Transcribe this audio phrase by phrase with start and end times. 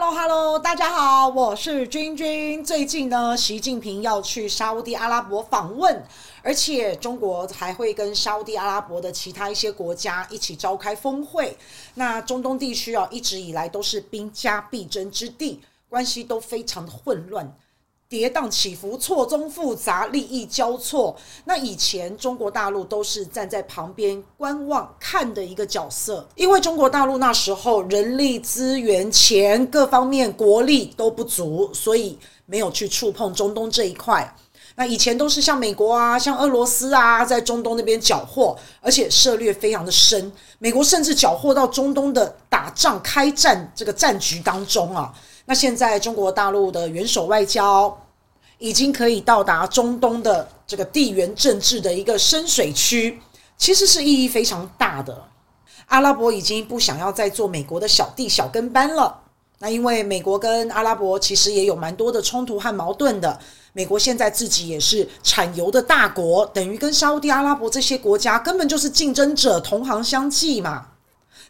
[0.00, 2.64] Hello Hello，大家好，我是君君。
[2.64, 6.00] 最近呢，习近平要去沙乌地阿拉伯访问，
[6.40, 11.58] 而且中国还会跟沙乌地阿拉伯的其他一些国家一起召开峰会。
[11.94, 17.52] 那中东地区啊，一直以来都是兵家必争之地，关系都非常的混乱。
[18.08, 21.14] 跌宕起伏，错综复杂，利益交错。
[21.44, 34.34] 那以前中国大陆都是站在旁边观望看的一个角色，因为中国大陆那时候人力资源、钱各方面国力都不足，所以没有去触碰中东这一块。
[34.76, 40.32] 那以前都是像美国啊、像俄罗斯啊，在中东那边缴获，而且涉略非常的深。
[40.58, 45.12] 美国甚至缴获到中东的打仗、开战这个战局当中啊。
[45.48, 47.98] 那现在中国大陆的元首外交
[48.58, 53.18] 已经可以到达中东的这个地缘政治的一个深水区，
[53.56, 55.24] 其实是意义非常大的。
[55.86, 59.22] 阿拉伯已经不想要再做美国的小弟小跟班了。
[59.60, 63.40] 那因为美国跟阿拉伯其实也有蛮多的冲突和矛盾的。
[63.72, 70.88] 美国现在自己也是产油的大国，等于跟沙乌地阿拉伯这些国家根本就是竞争者，同行相忌嘛。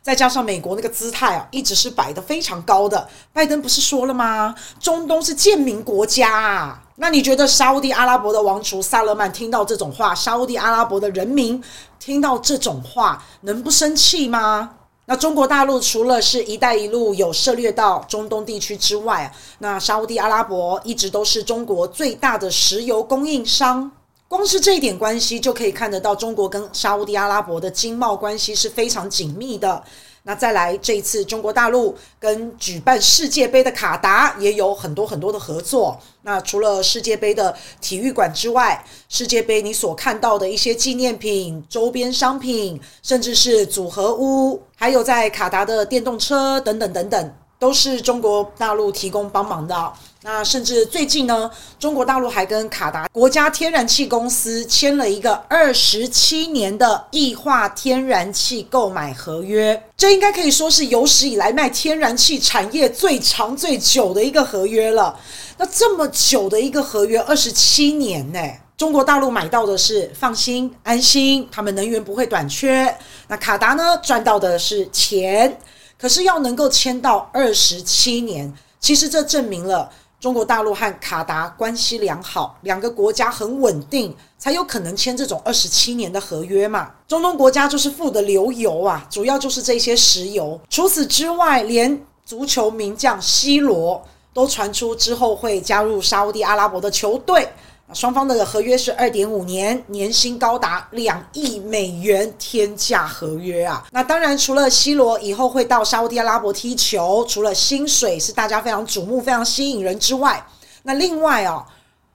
[0.02, 3.08] 再加上美国那个姿态啊，一直是摆得非常高的。
[3.32, 4.54] 拜登不是说了吗？
[4.80, 6.82] 中东是贱民国家啊。
[6.96, 11.62] 那你觉得沙乌地阿拉伯的王储萨勒曼听到这种话，沙乌地阿拉伯的人民
[12.00, 14.70] 听到这种话，能不生气吗？
[15.04, 23.90] 那中国大陆除了是一带一路有涉猎到中东地区之外啊，那沙乌地阿拉伯一直都是中国最大的石油供应商。
[24.28, 29.82] 光是这一点关系，就可以看得到中国跟沙乌地阿拉伯的经贸关系是非常紧密的。
[30.24, 35.98] 那再来这一次，中国大陆跟举办世界杯的卡达也有很多很多的合作。
[36.22, 47.34] 那除了世界杯的体育馆之外，世界杯你所看到的一些纪念品、周边商品，甚至是组合屋，还有在卡达的电动车等等等等。
[47.58, 49.92] 都是中国大陆提供帮忙的。
[50.22, 59.80] 那甚至最近呢，中国大陆还跟卡达国家天然气公司签了一个二十七年的液化天然气购买合约。
[59.96, 65.18] 这应该可以说是有史以来卖天然气产业最长最久的一个合约了。
[65.56, 68.40] 那这么久的一个合约，二十七年呢，
[68.76, 72.92] 中国大陆买到的是放心安心，他们能源不会短缺。
[73.28, 75.58] 那卡达呢，赚到的是钱。
[75.98, 86.90] 可是要能够签到二十七年，其实这证明了中国大陆和卡达关系良好，两个国家很稳定，才有可能签这种二十七年的合约嘛。
[87.08, 90.60] 中东国家就是富得流油啊，主要就是这些石油。
[90.70, 94.00] 除此之外，连足球名将 C 罗
[94.32, 97.48] 都传出之后会加入沙乌地阿拉伯的球队。
[97.94, 103.82] 双方的合约是二点五年，年薪高达两亿美元，天价合约啊！
[103.90, 110.46] 那当然，除了 C 罗以后会到沙乌地阿拉伯踢球，除了薪水是大家非常瞩目、非常吸引人之外，
[110.82, 111.66] 那另外啊，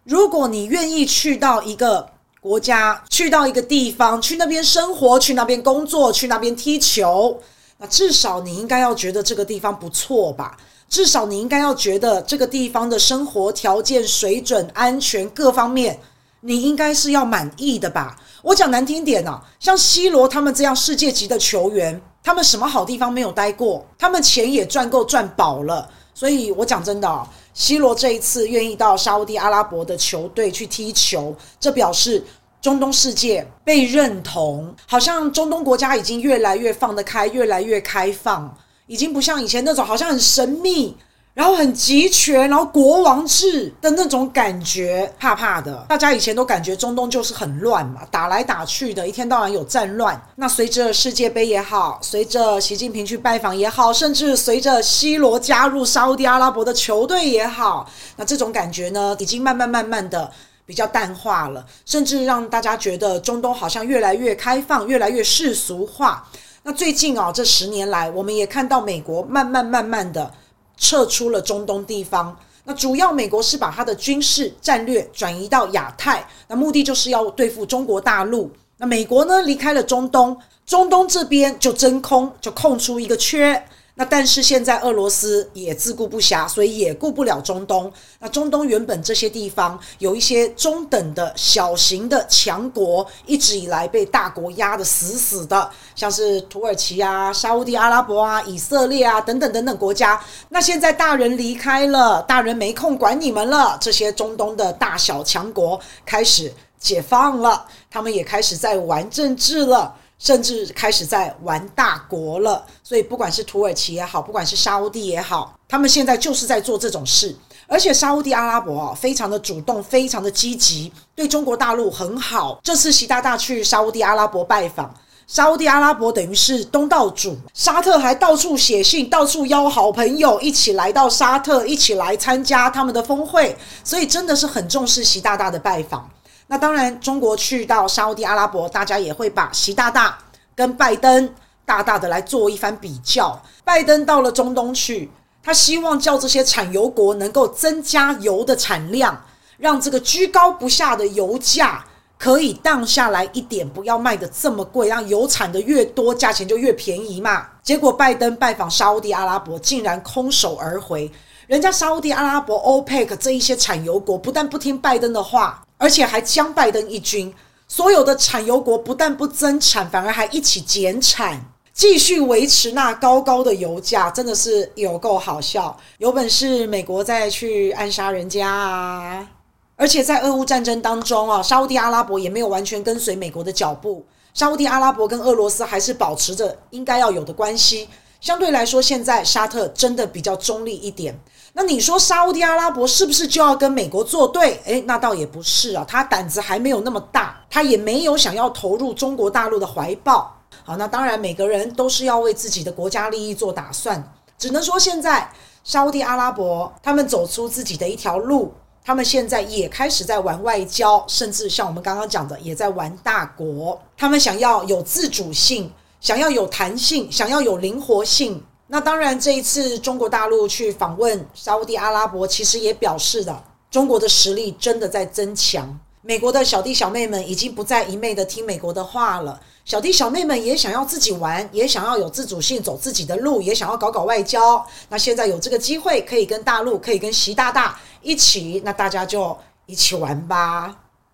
[0.04, 2.08] 如果你愿意去到一个
[2.40, 7.42] 国家、去到一个地方、去那边生活、去那边工作、去那边踢球，
[7.80, 10.56] 那至少你应该要觉得这个地方不错吧？
[10.90, 16.00] 至少你应该要觉得这个地方的生活条件、水准、安全各方面，
[16.42, 18.16] 你应该是要满意的吧？
[18.42, 23.86] 我讲难听点啊，像 C 罗他们这样世界级的球员，他们什么好地方没有待过？
[23.98, 25.90] 他们钱也赚够赚饱了。
[26.14, 32.24] 所以我讲真的啊，C 罗这一次愿意到沙乌地阿拉伯的球队去踢球，这表示
[32.62, 38.56] 中东世界被认同，好像中东国家已经越来越放得开，越来越开放。
[38.88, 40.96] 已经不像以前那种好像很神秘，
[41.34, 45.86] 然后很集权，然后国王制的那种感觉，怕怕的。
[45.90, 50.22] 大家以前都感觉中东就是很乱嘛，打来打去的，一天到晚有战乱。
[50.36, 60.30] 那随着世界杯也好，随着习近平去拜访也好，甚至随着 C 罗加入沙乌地阿拉伯的球队也好，那这种感觉呢，已经慢慢慢慢的
[60.66, 66.28] 比较淡化了，甚至让大家觉得中东好像越来越开放，越来越世俗化。
[66.66, 70.32] 那最近啊，这十年来，我们也看到美国慢慢慢慢的
[70.78, 72.34] 撤出了中东地方。
[72.64, 78.50] 那主要美国是把它的军事战略转移到亚太，那目的就是要对付中国大陆。
[78.78, 83.62] 那美国呢，离开了中东，中东这边就真空，就空出一个缺。
[83.96, 87.92] 那但是现在俄罗斯也自顾不暇，所以也顾不了中东。
[88.20, 100.20] 那中东原本这些地方有一些中等的小型的强国，一直以来被大国压得死死的，像是土耳其啊、沙乌地阿拉伯啊、以色列啊等等等等国家。
[100.50, 109.96] 那现在大人离开了，大人没空管你们了，这些中东的大小强国开始解放了，他们也开始在玩政治了。
[110.18, 112.66] 甚至开始在玩大国了。
[112.84, 117.36] 所以不管是土耳其也好，不管是沙乌地也好，他们现在就是在做这种事。
[117.66, 122.60] 而且沙乌地阿拉伯啊，非常的主动，非常的积极，对中国大陆很好。
[122.62, 124.94] 这次习大大去沙乌地阿拉伯拜访。
[125.26, 136.08] 沙乌地阿拉伯等于是东道主，沙特还到处写信，到处邀好朋友一起来到沙特，一起来参加他们的峰会，所以真的是很重视习大大的拜访。
[136.48, 140.18] 那当然，中国去到沙乌地阿拉伯，大家也会把习大大
[140.56, 141.34] 跟拜登
[141.66, 143.42] 大大的来做一番比较。
[143.64, 145.10] 拜登到了中东去，
[145.42, 149.24] 他希望叫这些产油国能够增加油的产量，
[149.58, 151.86] 让这个居高不下的油价。
[152.20, 157.46] 可以降下来一点，不要卖得这么贵，让油产的越多，价钱就越便宜嘛。
[157.62, 161.12] 结果拜登拜访沙乌地阿拉伯，竟然空手而回。
[161.48, 167.34] 人家沙乌地阿拉伯、OPEC 这一些产油国不但不听拜登的话，而且还将拜登一军。
[167.68, 171.44] 所有的产油国不但不增产，反而还一起减产，
[171.74, 175.76] 继续维持那高高的油价，真的是有够好笑。
[175.98, 179.28] 有本事美国再去暗杀人家啊！
[179.76, 184.06] 而且在俄乌战争当中啊，沙乌地阿拉伯也没有完全跟随美国的脚步。
[184.34, 187.90] 沙乌地阿拉伯跟俄罗斯还是保持着应该要有的关系。
[188.24, 191.14] 相对来说，现在沙特真的比较中立一点。
[191.52, 194.62] 那你说沙乌地阿拉伯是不是就要跟美国作对？
[194.64, 200.34] 诶，那倒也不是啊，他胆子还没有那么大，他也没有想要投入中国大陆的怀抱。
[200.64, 204.02] 好，那当然每个人都是要为自己的国家利益做打算。
[204.38, 205.30] 只能说现在
[205.66, 208.54] 沙乌地阿拉伯他们走出自己的一条路。
[208.86, 213.82] 他们现在也开始在玩外交，甚至像我们刚刚讲的，也在玩大国。
[213.98, 215.72] 他们想要有自主性，
[216.04, 218.44] 想要有弹性，想要有灵活性。
[218.68, 223.42] 那当然，这一次中国大陆去访问沙乌地阿拉伯，其实也表示了
[223.72, 225.80] 中国的实力真的在增强。
[226.02, 234.62] 美国的小弟小妹们已经不再一昧的听美国的话了，小弟小妹们也想要自己玩，也想要有自主性，走自己的路，也想要搞搞外交。
[234.90, 240.83] 那现在有这个机会，可以跟大陆，可以跟习大大一起，那大家就一起玩吧。